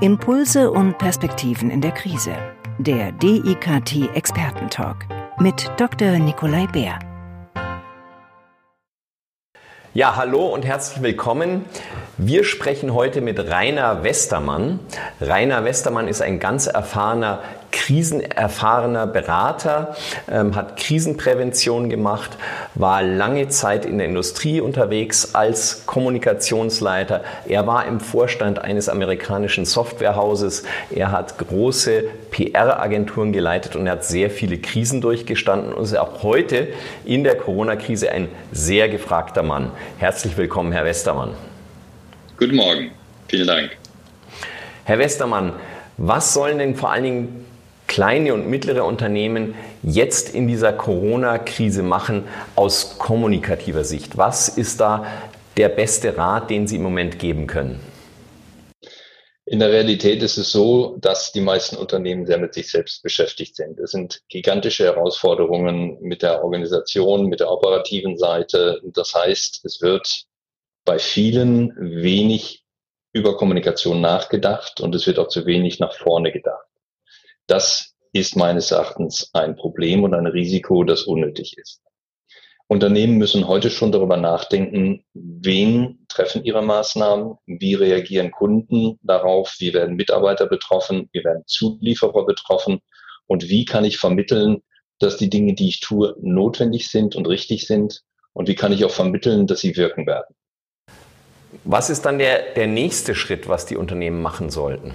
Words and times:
Impulse 0.00 0.72
und 0.72 0.98
Perspektiven 0.98 1.70
in 1.70 1.80
der 1.80 1.92
Krise. 1.92 2.34
Der 2.78 3.12
DIKT 3.12 4.12
Expertentalk 4.14 5.06
mit 5.38 5.70
Dr. 5.76 6.18
Nikolai 6.18 6.66
Bär. 6.66 6.98
Ja, 9.94 10.16
hallo 10.16 10.46
und 10.48 10.64
herzlich 10.64 11.00
willkommen. 11.00 11.64
Wir 12.16 12.44
sprechen 12.44 12.94
heute 12.94 13.20
mit 13.20 13.40
Rainer 13.50 14.04
Westermann. 14.04 14.78
Rainer 15.20 15.64
Westermann 15.64 16.06
ist 16.06 16.22
ein 16.22 16.38
ganz 16.38 16.68
erfahrener 16.68 17.40
krisenerfahrener 17.72 19.08
Berater, 19.08 19.96
ähm, 20.30 20.54
hat 20.54 20.76
Krisenprävention 20.76 21.90
gemacht, 21.90 22.30
war 22.76 23.02
lange 23.02 23.48
Zeit 23.48 23.84
in 23.84 23.98
der 23.98 24.06
Industrie 24.06 24.60
unterwegs 24.60 25.34
als 25.34 25.84
Kommunikationsleiter. 25.84 27.24
Er 27.48 27.66
war 27.66 27.86
im 27.86 27.98
Vorstand 27.98 28.60
eines 28.60 28.88
amerikanischen 28.88 29.64
Softwarehauses. 29.64 30.62
Er 30.94 31.10
hat 31.10 31.36
große 31.36 32.04
PR-Agenturen 32.30 33.32
geleitet 33.32 33.74
und 33.74 33.88
er 33.88 33.94
hat 33.94 34.04
sehr 34.04 34.30
viele 34.30 34.58
Krisen 34.58 35.00
durchgestanden 35.00 35.74
und 35.74 35.82
ist 35.82 35.98
auch 35.98 36.22
heute 36.22 36.68
in 37.04 37.24
der 37.24 37.34
Corona-Krise 37.34 38.08
ein 38.12 38.28
sehr 38.52 38.88
gefragter 38.88 39.42
Mann. 39.42 39.72
Herzlich 39.98 40.36
willkommen, 40.36 40.70
Herr 40.70 40.84
Westermann. 40.84 41.34
Guten 42.36 42.56
Morgen. 42.56 42.90
Vielen 43.28 43.46
Dank. 43.46 43.76
Herr 44.84 44.98
Westermann, 44.98 45.52
was 45.98 46.34
sollen 46.34 46.58
denn 46.58 46.74
vor 46.74 46.90
allen 46.90 47.04
Dingen 47.04 47.46
kleine 47.86 48.34
und 48.34 48.50
mittlere 48.50 48.84
Unternehmen 48.84 49.54
jetzt 49.84 50.34
in 50.34 50.48
dieser 50.48 50.72
Corona-Krise 50.72 51.84
machen 51.84 52.24
aus 52.56 52.98
kommunikativer 52.98 53.84
Sicht? 53.84 54.16
Was 54.16 54.48
ist 54.48 54.80
da 54.80 55.06
der 55.56 55.68
beste 55.68 56.16
Rat, 56.16 56.50
den 56.50 56.66
Sie 56.66 56.74
im 56.74 56.82
Moment 56.82 57.20
geben 57.20 57.46
können? 57.46 57.78
In 59.46 59.60
der 59.60 59.70
Realität 59.70 60.20
ist 60.20 60.36
es 60.36 60.50
so, 60.50 60.96
dass 60.98 61.30
die 61.30 61.40
meisten 61.40 61.76
Unternehmen 61.76 62.26
sehr 62.26 62.38
mit 62.38 62.54
sich 62.54 62.68
selbst 62.68 63.04
beschäftigt 63.04 63.54
sind. 63.54 63.78
Es 63.78 63.92
sind 63.92 64.22
gigantische 64.28 64.84
Herausforderungen 64.84 65.98
mit 66.00 66.22
der 66.22 66.42
Organisation, 66.42 67.26
mit 67.26 67.38
der 67.38 67.50
operativen 67.50 68.18
Seite. 68.18 68.80
Das 68.92 69.14
heißt, 69.14 69.64
es 69.64 69.80
wird 69.80 70.26
bei 70.84 70.98
vielen 70.98 71.74
wenig 71.76 72.64
über 73.12 73.36
Kommunikation 73.36 74.00
nachgedacht 74.00 74.80
und 74.80 74.94
es 74.94 75.06
wird 75.06 75.18
auch 75.18 75.28
zu 75.28 75.46
wenig 75.46 75.78
nach 75.78 75.94
vorne 75.94 76.32
gedacht. 76.32 76.66
Das 77.46 77.94
ist 78.12 78.36
meines 78.36 78.70
Erachtens 78.70 79.30
ein 79.32 79.56
Problem 79.56 80.04
und 80.04 80.14
ein 80.14 80.26
Risiko, 80.26 80.84
das 80.84 81.04
unnötig 81.04 81.56
ist. 81.58 81.80
Unternehmen 82.66 83.18
müssen 83.18 83.46
heute 83.46 83.70
schon 83.70 83.92
darüber 83.92 84.16
nachdenken, 84.16 85.04
wen 85.12 86.06
treffen 86.08 86.44
ihre 86.44 86.62
Maßnahmen, 86.62 87.36
wie 87.46 87.74
reagieren 87.74 88.30
Kunden 88.30 88.98
darauf, 89.02 89.56
wie 89.58 89.74
werden 89.74 89.96
Mitarbeiter 89.96 90.46
betroffen, 90.46 91.08
wie 91.12 91.22
werden 91.22 91.44
Zulieferer 91.46 92.24
betroffen 92.24 92.80
und 93.26 93.48
wie 93.48 93.64
kann 93.64 93.84
ich 93.84 93.98
vermitteln, 93.98 94.62
dass 94.98 95.18
die 95.18 95.28
Dinge, 95.28 95.54
die 95.54 95.68
ich 95.68 95.80
tue, 95.80 96.16
notwendig 96.20 96.88
sind 96.88 97.16
und 97.16 97.28
richtig 97.28 97.66
sind 97.66 98.02
und 98.32 98.48
wie 98.48 98.54
kann 98.54 98.72
ich 98.72 98.84
auch 98.84 98.90
vermitteln, 98.90 99.46
dass 99.46 99.60
sie 99.60 99.76
wirken 99.76 100.06
werden. 100.06 100.34
Was 101.64 101.90
ist 101.90 102.02
dann 102.02 102.18
der, 102.18 102.54
der 102.54 102.66
nächste 102.66 103.14
Schritt, 103.14 103.48
was 103.48 103.66
die 103.66 103.76
Unternehmen 103.76 104.20
machen 104.20 104.50
sollten? 104.50 104.92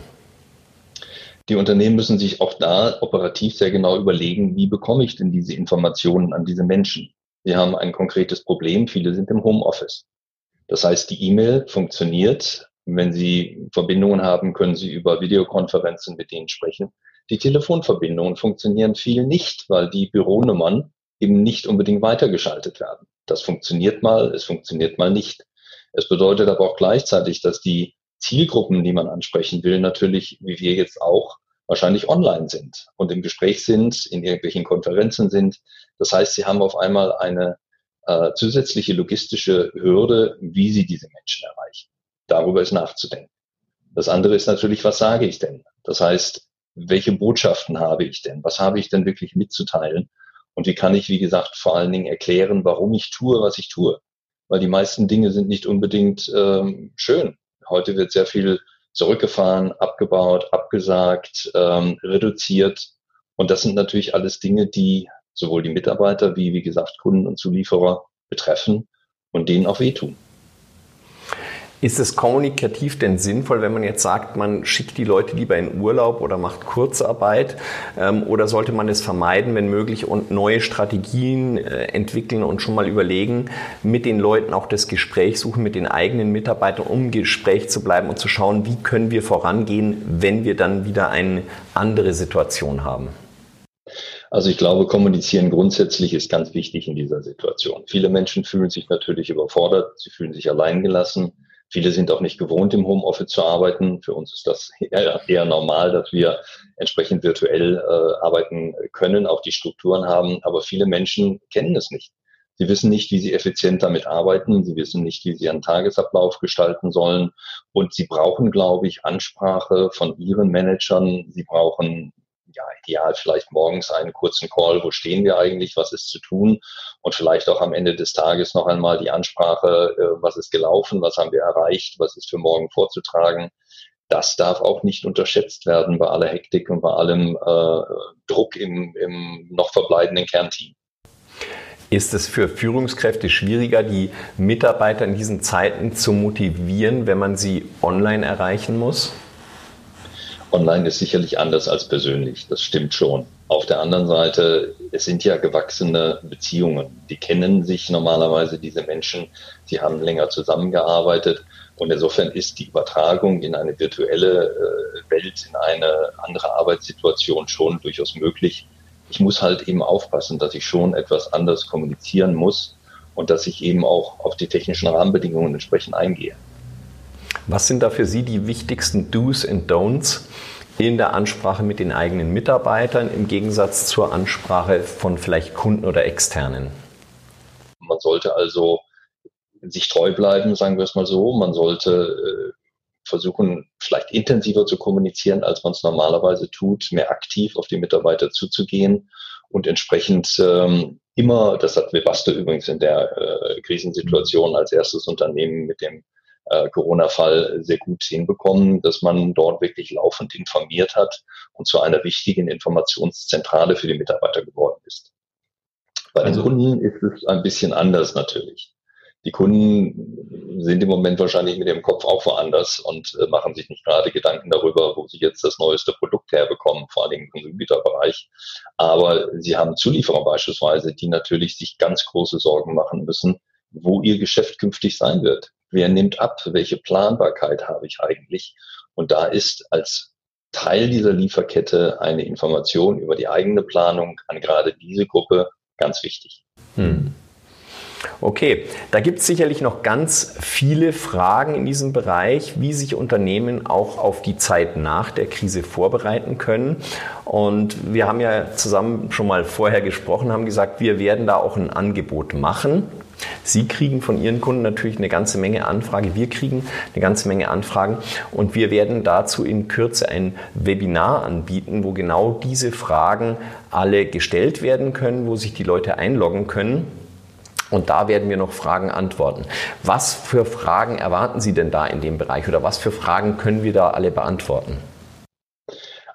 die 1.49 1.55
Unternehmen 1.55 1.95
müssen 1.95 2.19
sich 2.19 2.41
auch 2.41 2.53
da 2.53 2.97
operativ 3.01 3.57
sehr 3.57 3.71
genau 3.71 3.97
überlegen, 3.97 4.55
wie 4.55 4.67
bekomme 4.67 5.03
ich 5.03 5.15
denn 5.15 5.31
diese 5.31 5.55
Informationen 5.55 6.31
an 6.31 6.45
diese 6.45 6.63
Menschen? 6.63 7.11
Sie 7.43 7.55
haben 7.55 7.75
ein 7.75 7.91
konkretes 7.91 8.43
Problem. 8.43 8.87
Viele 8.87 9.15
sind 9.15 9.31
im 9.31 9.43
Homeoffice. 9.43 10.05
Das 10.67 10.83
heißt, 10.83 11.09
die 11.09 11.23
E-Mail 11.23 11.65
funktioniert. 11.67 12.69
Wenn 12.85 13.13
Sie 13.13 13.67
Verbindungen 13.73 14.21
haben, 14.21 14.53
können 14.53 14.75
Sie 14.75 14.91
über 14.91 15.21
Videokonferenzen 15.21 16.15
mit 16.17 16.31
denen 16.31 16.49
sprechen. 16.49 16.91
Die 17.31 17.39
Telefonverbindungen 17.39 18.35
funktionieren 18.35 18.93
viel 18.93 19.25
nicht, 19.25 19.65
weil 19.69 19.89
die 19.89 20.07
Büronummern 20.07 20.91
eben 21.19 21.41
nicht 21.41 21.65
unbedingt 21.65 22.01
weitergeschaltet 22.01 22.79
werden. 22.79 23.07
Das 23.25 23.41
funktioniert 23.41 24.03
mal, 24.03 24.33
es 24.33 24.43
funktioniert 24.43 24.97
mal 24.97 25.11
nicht. 25.11 25.45
Es 25.93 26.07
bedeutet 26.07 26.47
aber 26.49 26.61
auch 26.61 26.75
gleichzeitig, 26.75 27.41
dass 27.41 27.61
die 27.61 27.95
Zielgruppen, 28.19 28.83
die 28.83 28.93
man 28.93 29.07
ansprechen 29.07 29.63
will, 29.63 29.79
natürlich, 29.79 30.37
wie 30.41 30.59
wir 30.59 30.73
jetzt 30.73 31.01
auch, 31.01 31.37
wahrscheinlich 31.67 32.09
online 32.09 32.49
sind 32.49 32.87
und 32.97 33.11
im 33.11 33.21
Gespräch 33.21 33.63
sind, 33.63 34.07
in 34.07 34.23
irgendwelchen 34.23 34.63
Konferenzen 34.63 35.29
sind. 35.29 35.59
Das 35.99 36.11
heißt, 36.11 36.33
sie 36.33 36.45
haben 36.45 36.61
auf 36.63 36.75
einmal 36.75 37.15
eine 37.17 37.57
äh, 38.07 38.33
zusätzliche 38.33 38.93
logistische 38.93 39.71
Hürde, 39.75 40.37
wie 40.41 40.71
sie 40.71 40.85
diese 40.85 41.07
Menschen 41.13 41.47
erreichen. 41.47 41.89
Darüber 42.25 42.61
ist 42.61 42.71
nachzudenken. 42.71 43.31
Das 43.93 44.09
andere 44.09 44.35
ist 44.35 44.47
natürlich, 44.47 44.83
was 44.83 44.97
sage 44.97 45.27
ich 45.27 45.37
denn? 45.37 45.63
Das 45.83 46.01
heißt, 46.01 46.47
welche 46.75 47.11
Botschaften 47.11 47.79
habe 47.79 48.03
ich 48.03 48.21
denn? 48.21 48.43
Was 48.43 48.59
habe 48.59 48.79
ich 48.79 48.89
denn 48.89 49.05
wirklich 49.05 49.35
mitzuteilen? 49.35 50.09
Und 50.55 50.65
wie 50.65 50.75
kann 50.75 50.95
ich, 50.95 51.07
wie 51.07 51.19
gesagt, 51.19 51.55
vor 51.55 51.75
allen 51.75 51.91
Dingen 51.91 52.07
erklären, 52.07 52.65
warum 52.65 52.93
ich 52.93 53.11
tue, 53.11 53.41
was 53.41 53.57
ich 53.57 53.69
tue? 53.69 53.99
Weil 54.49 54.59
die 54.59 54.67
meisten 54.67 55.07
Dinge 55.07 55.31
sind 55.31 55.47
nicht 55.47 55.65
unbedingt 55.65 56.29
ähm, 56.35 56.91
schön. 56.95 57.37
Heute 57.69 57.95
wird 57.95 58.11
sehr 58.11 58.25
viel 58.25 58.59
zurückgefahren, 58.91 59.71
abgebaut, 59.73 60.47
abgesagt, 60.51 61.51
ähm, 61.55 61.97
reduziert. 62.03 62.89
Und 63.35 63.51
das 63.51 63.61
sind 63.61 63.75
natürlich 63.75 64.13
alles 64.13 64.39
Dinge, 64.39 64.67
die 64.67 65.07
sowohl 65.33 65.63
die 65.63 65.69
Mitarbeiter 65.69 66.35
wie, 66.35 66.51
wie 66.53 66.63
gesagt, 66.63 66.97
Kunden 66.99 67.27
und 67.27 67.39
Zulieferer 67.39 68.03
betreffen 68.29 68.87
und 69.31 69.47
denen 69.47 69.67
auch 69.67 69.79
wehtun. 69.79 70.17
Ist 71.81 71.97
es 71.97 72.17
kommunikativ 72.17 72.99
denn 72.99 73.17
sinnvoll, 73.17 73.61
wenn 73.61 73.71
man 73.71 73.83
jetzt 73.83 74.03
sagt, 74.03 74.35
man 74.35 74.65
schickt 74.65 74.97
die 74.97 75.05
Leute 75.05 75.37
lieber 75.37 75.55
in 75.55 75.79
Urlaub 75.79 76.19
oder 76.19 76.37
macht 76.37 76.65
Kurzarbeit? 76.65 77.55
Ähm, 77.97 78.23
oder 78.23 78.49
sollte 78.49 78.73
man 78.73 78.89
es 78.89 79.01
vermeiden, 79.01 79.55
wenn 79.55 79.69
möglich, 79.69 80.05
und 80.05 80.29
neue 80.29 80.59
Strategien 80.59 81.57
äh, 81.57 81.85
entwickeln 81.85 82.43
und 82.43 82.61
schon 82.61 82.75
mal 82.75 82.85
überlegen, 82.85 83.45
mit 83.81 84.05
den 84.05 84.19
Leuten 84.19 84.53
auch 84.53 84.67
das 84.67 84.89
Gespräch 84.89 85.39
suchen, 85.39 85.63
mit 85.63 85.73
den 85.73 85.87
eigenen 85.87 86.33
Mitarbeitern, 86.33 86.85
um 86.85 87.05
im 87.05 87.11
Gespräch 87.11 87.69
zu 87.69 87.81
bleiben 87.81 88.09
und 88.09 88.19
zu 88.19 88.27
schauen, 88.27 88.65
wie 88.65 88.75
können 88.75 89.09
wir 89.09 89.23
vorangehen, 89.23 90.01
wenn 90.05 90.43
wir 90.43 90.57
dann 90.57 90.83
wieder 90.83 91.09
eine 91.09 91.43
andere 91.73 92.13
Situation 92.13 92.83
haben? 92.83 93.07
Also 94.31 94.49
ich 94.49 94.57
glaube, 94.57 94.85
kommunizieren 94.85 95.49
grundsätzlich 95.49 96.13
ist 96.13 96.29
ganz 96.29 96.53
wichtig 96.53 96.89
in 96.89 96.95
dieser 96.95 97.23
Situation. 97.23 97.83
Viele 97.87 98.09
Menschen 98.09 98.43
fühlen 98.43 98.69
sich 98.69 98.89
natürlich 98.89 99.29
überfordert, 99.29 99.97
sie 99.97 100.09
fühlen 100.09 100.33
sich 100.33 100.51
alleingelassen 100.51 101.31
Viele 101.71 101.91
sind 101.91 102.09
auch 102.11 102.21
nicht 102.21 102.39
gewohnt, 102.39 102.73
im 102.73 102.87
Homeoffice 102.87 103.27
zu 103.27 103.43
arbeiten. 103.43 104.01
Für 104.01 104.13
uns 104.13 104.33
ist 104.33 104.47
das 104.47 104.71
eher, 104.79 105.21
eher 105.27 105.45
normal, 105.45 105.91
dass 105.91 106.11
wir 106.11 106.39
entsprechend 106.77 107.23
virtuell 107.23 107.77
äh, 107.77 108.25
arbeiten 108.25 108.73
können, 108.91 109.27
auch 109.27 109.41
die 109.41 109.51
Strukturen 109.51 110.05
haben. 110.05 110.39
Aber 110.43 110.61
viele 110.61 110.85
Menschen 110.87 111.39
kennen 111.51 111.75
es 111.75 111.91
nicht. 111.91 112.11
Sie 112.55 112.67
wissen 112.67 112.89
nicht, 112.89 113.09
wie 113.11 113.19
sie 113.19 113.33
effizient 113.33 113.83
damit 113.83 114.05
arbeiten. 114.05 114.65
Sie 114.65 114.75
wissen 114.75 115.03
nicht, 115.03 115.23
wie 115.23 115.33
sie 115.33 115.45
ihren 115.45 115.61
Tagesablauf 115.61 116.39
gestalten 116.39 116.91
sollen. 116.91 117.31
Und 117.71 117.93
sie 117.93 118.05
brauchen, 118.05 118.51
glaube 118.51 118.87
ich, 118.87 119.05
Ansprache 119.05 119.89
von 119.93 120.17
ihren 120.17 120.49
Managern. 120.49 121.25
Sie 121.29 121.43
brauchen 121.43 122.11
ja, 122.59 122.65
ideal 122.83 123.13
vielleicht 123.15 123.51
morgens 123.51 123.89
einen 123.91 124.13
kurzen 124.13 124.49
Call, 124.49 124.83
wo 124.83 124.91
stehen 124.91 125.23
wir 125.23 125.37
eigentlich, 125.37 125.75
was 125.75 125.93
ist 125.93 126.09
zu 126.09 126.19
tun 126.19 126.59
und 127.01 127.15
vielleicht 127.15 127.47
auch 127.47 127.61
am 127.61 127.73
Ende 127.73 127.95
des 127.95 128.13
Tages 128.13 128.53
noch 128.53 128.67
einmal 128.67 128.97
die 128.97 129.11
Ansprache, 129.11 129.95
äh, 129.97 130.21
was 130.21 130.37
ist 130.37 130.51
gelaufen, 130.51 131.01
was 131.01 131.17
haben 131.17 131.31
wir 131.31 131.41
erreicht, 131.41 131.95
was 131.99 132.17
ist 132.17 132.29
für 132.29 132.37
morgen 132.37 132.69
vorzutragen. 132.71 133.49
Das 134.09 134.35
darf 134.35 134.61
auch 134.61 134.83
nicht 134.83 135.05
unterschätzt 135.05 135.65
werden 135.67 135.99
bei 135.99 136.07
aller 136.07 136.27
Hektik 136.27 136.69
und 136.69 136.81
bei 136.81 136.89
allem 136.89 137.37
äh, 137.37 137.81
Druck 138.27 138.55
im, 138.55 138.95
im 138.99 139.47
noch 139.51 139.71
verbleibenden 139.71 140.25
Kernteam. 140.25 140.73
Ist 141.91 142.13
es 142.13 142.27
für 142.27 142.49
Führungskräfte 142.49 143.29
schwieriger, 143.29 143.81
die 143.81 144.11
Mitarbeiter 144.37 145.05
in 145.05 145.15
diesen 145.15 145.41
Zeiten 145.41 145.95
zu 145.95 146.11
motivieren, 146.11 147.07
wenn 147.07 147.17
man 147.17 147.35
sie 147.35 147.67
online 147.81 148.25
erreichen 148.25 148.77
muss? 148.77 149.11
Online 150.51 150.87
ist 150.87 150.97
sicherlich 150.97 151.37
anders 151.37 151.67
als 151.67 151.87
persönlich, 151.87 152.47
das 152.47 152.61
stimmt 152.61 152.93
schon. 152.93 153.27
Auf 153.49 153.67
der 153.67 153.79
anderen 153.79 154.07
Seite, 154.07 154.75
es 154.91 155.05
sind 155.05 155.23
ja 155.23 155.37
gewachsene 155.37 156.19
Beziehungen. 156.23 157.05
Die 157.09 157.17
kennen 157.17 157.63
sich 157.63 157.89
normalerweise, 157.89 158.57
diese 158.57 158.83
Menschen. 158.83 159.27
Sie 159.65 159.79
haben 159.79 160.01
länger 160.01 160.29
zusammengearbeitet. 160.29 161.43
Und 161.75 161.91
insofern 161.91 162.29
ist 162.31 162.59
die 162.59 162.65
Übertragung 162.65 163.41
in 163.41 163.55
eine 163.55 163.79
virtuelle 163.79 164.49
äh, 164.49 165.11
Welt, 165.11 165.45
in 165.47 165.55
eine 165.55 166.09
andere 166.17 166.53
Arbeitssituation 166.55 167.47
schon 167.47 167.79
durchaus 167.81 168.15
möglich. 168.15 168.67
Ich 169.09 169.19
muss 169.19 169.41
halt 169.41 169.67
eben 169.67 169.83
aufpassen, 169.83 170.39
dass 170.39 170.55
ich 170.55 170.65
schon 170.65 170.93
etwas 170.95 171.31
anders 171.31 171.67
kommunizieren 171.67 172.33
muss 172.33 172.75
und 173.13 173.29
dass 173.29 173.47
ich 173.47 173.63
eben 173.63 173.85
auch 173.85 174.19
auf 174.19 174.35
die 174.35 174.47
technischen 174.47 174.87
Rahmenbedingungen 174.87 175.53
entsprechend 175.53 175.93
eingehe. 175.93 176.35
Was 177.47 177.67
sind 177.67 177.81
da 177.81 177.89
für 177.89 178.05
Sie 178.05 178.23
die 178.23 178.47
wichtigsten 178.47 179.11
Do's 179.11 179.45
und 179.45 179.69
Don'ts 179.71 180.21
in 180.77 180.97
der 180.97 181.13
Ansprache 181.13 181.63
mit 181.63 181.79
den 181.79 181.91
eigenen 181.91 182.31
Mitarbeitern 182.31 183.13
im 183.13 183.27
Gegensatz 183.27 183.87
zur 183.87 184.13
Ansprache 184.13 184.81
von 184.81 185.17
vielleicht 185.17 185.53
Kunden 185.53 185.85
oder 185.85 186.05
Externen? 186.05 186.71
Man 187.79 187.99
sollte 187.99 188.35
also 188.35 188.79
sich 189.61 189.89
treu 189.89 190.13
bleiben, 190.13 190.55
sagen 190.55 190.77
wir 190.77 190.83
es 190.83 190.95
mal 190.95 191.05
so. 191.05 191.33
Man 191.37 191.53
sollte 191.53 191.91
äh, 191.91 192.59
versuchen 193.09 193.69
vielleicht 193.79 194.11
intensiver 194.11 194.65
zu 194.65 194.77
kommunizieren, 194.77 195.43
als 195.43 195.63
man 195.63 195.71
es 195.71 195.83
normalerweise 195.83 196.49
tut, 196.49 196.87
mehr 196.91 197.11
aktiv 197.11 197.57
auf 197.57 197.67
die 197.67 197.77
Mitarbeiter 197.77 198.29
zuzugehen 198.29 199.09
und 199.49 199.67
entsprechend 199.67 200.37
ähm, 200.39 200.99
immer, 201.15 201.57
das 201.57 201.75
hat 201.75 201.91
Webasto 201.91 202.31
übrigens 202.31 202.67
in 202.67 202.79
der 202.79 203.17
äh, 203.17 203.61
Krisensituation 203.61 204.55
als 204.55 204.71
erstes 204.71 205.07
Unternehmen 205.07 205.65
mit 205.65 205.81
dem 205.81 206.03
äh, 206.49 206.69
Corona-Fall 206.69 207.59
sehr 207.61 207.77
gut 207.77 208.03
hinbekommen, 208.03 208.81
dass 208.81 209.01
man 209.01 209.33
dort 209.33 209.61
wirklich 209.61 209.91
laufend 209.91 210.35
informiert 210.35 210.95
hat 210.95 211.23
und 211.53 211.67
zu 211.67 211.81
einer 211.81 212.03
wichtigen 212.03 212.47
Informationszentrale 212.47 213.75
für 213.75 213.87
die 213.87 213.97
Mitarbeiter 213.97 214.43
geworden 214.43 214.81
ist. 214.85 215.11
Bei 216.13 216.21
den 216.21 216.29
also, 216.29 216.43
Kunden 216.43 216.81
ist 216.81 217.03
es 217.03 217.25
ein 217.27 217.43
bisschen 217.43 217.73
anders 217.73 218.15
natürlich. 218.15 218.73
Die 219.25 219.31
Kunden 219.31 220.61
sind 220.61 220.81
im 220.81 220.87
Moment 220.89 221.19
wahrscheinlich 221.19 221.57
mit 221.57 221.67
dem 221.67 221.81
Kopf 221.81 222.05
auch 222.05 222.25
woanders 222.25 222.79
und 222.79 223.17
äh, 223.19 223.27
machen 223.27 223.53
sich 223.53 223.67
nicht 223.69 223.83
gerade 223.83 224.11
Gedanken 224.11 224.49
darüber, 224.49 224.95
wo 224.95 225.07
sie 225.07 225.19
jetzt 225.19 225.43
das 225.43 225.59
neueste 225.59 225.91
Produkt 225.93 226.31
herbekommen, 226.31 226.85
vor 226.89 227.03
allem 227.03 227.23
im 227.23 227.29
Konsumgüterbereich. 227.29 228.29
Aber 228.77 229.27
sie 229.39 229.57
haben 229.57 229.75
Zulieferer 229.75 230.23
beispielsweise, 230.23 230.95
die 230.95 231.09
natürlich 231.09 231.57
sich 231.57 231.77
ganz 231.77 232.05
große 232.05 232.39
Sorgen 232.39 232.73
machen 232.75 233.03
müssen, 233.03 233.39
wo 233.71 234.01
ihr 234.01 234.17
Geschäft 234.19 234.57
künftig 234.57 234.97
sein 234.97 235.21
wird. 235.21 235.51
Wer 235.71 235.89
nimmt 235.89 236.19
ab? 236.19 236.41
Welche 236.45 236.77
Planbarkeit 236.77 237.67
habe 237.67 237.85
ich 237.85 237.97
eigentlich? 237.99 238.55
Und 238.95 239.11
da 239.11 239.25
ist 239.25 239.65
als 239.71 240.13
Teil 240.51 240.89
dieser 240.89 241.13
Lieferkette 241.13 242.01
eine 242.01 242.25
Information 242.25 242.99
über 242.99 243.15
die 243.15 243.27
eigene 243.27 243.61
Planung 243.61 244.19
an 244.27 244.41
gerade 244.41 244.73
diese 244.73 245.05
Gruppe 245.05 245.49
ganz 245.77 246.03
wichtig. 246.03 246.43
Hm. 246.75 247.13
Okay, 248.21 248.65
da 248.91 248.99
gibt 249.01 249.19
es 249.19 249.27
sicherlich 249.27 249.61
noch 249.61 249.83
ganz 249.83 250.37
viele 250.41 250.93
Fragen 250.93 251.55
in 251.55 251.65
diesem 251.65 251.93
Bereich, 251.93 252.59
wie 252.59 252.73
sich 252.73 252.95
Unternehmen 252.95 253.65
auch 253.65 253.97
auf 253.97 254.21
die 254.21 254.37
Zeit 254.37 254.77
nach 254.77 255.11
der 255.11 255.27
Krise 255.27 255.63
vorbereiten 255.63 256.37
können. 256.37 256.77
Und 257.25 257.93
wir 257.93 258.07
haben 258.07 258.21
ja 258.21 258.53
zusammen 258.55 259.11
schon 259.11 259.27
mal 259.27 259.43
vorher 259.43 259.81
gesprochen, 259.81 260.31
haben 260.31 260.45
gesagt, 260.45 260.79
wir 260.79 260.99
werden 260.99 261.27
da 261.27 261.35
auch 261.35 261.57
ein 261.57 261.69
Angebot 261.69 262.33
machen. 262.33 262.83
Sie 263.43 263.67
kriegen 263.67 264.01
von 264.01 264.21
Ihren 264.21 264.41
Kunden 264.41 264.61
natürlich 264.61 264.97
eine 264.97 265.09
ganze 265.09 265.37
Menge 265.37 265.65
Anfragen, 265.65 266.15
wir 266.15 266.29
kriegen 266.29 266.65
eine 266.93 267.01
ganze 267.01 267.27
Menge 267.27 267.49
Anfragen 267.49 267.97
und 268.31 268.55
wir 268.55 268.71
werden 268.71 269.03
dazu 269.03 269.43
in 269.43 269.67
Kürze 269.67 270.09
ein 270.09 270.35
Webinar 270.53 271.23
anbieten, 271.23 271.83
wo 271.83 271.93
genau 271.93 272.39
diese 272.43 272.71
Fragen 272.71 273.37
alle 273.71 274.05
gestellt 274.05 274.61
werden 274.61 274.93
können, 274.93 275.27
wo 275.27 275.35
sich 275.35 275.53
die 275.53 275.63
Leute 275.63 275.97
einloggen 275.97 276.47
können 276.47 276.87
und 277.71 277.89
da 277.89 278.07
werden 278.07 278.29
wir 278.29 278.37
noch 278.37 278.51
Fragen 278.51 278.89
antworten. 278.89 279.45
Was 279.83 280.13
für 280.13 280.45
Fragen 280.45 280.97
erwarten 280.97 281.39
Sie 281.39 281.53
denn 281.53 281.71
da 281.71 281.85
in 281.85 282.01
dem 282.01 282.17
Bereich 282.17 282.47
oder 282.47 282.63
was 282.63 282.77
für 282.77 282.91
Fragen 282.91 283.37
können 283.37 283.63
wir 283.63 283.73
da 283.73 283.91
alle 283.91 284.11
beantworten? 284.11 284.77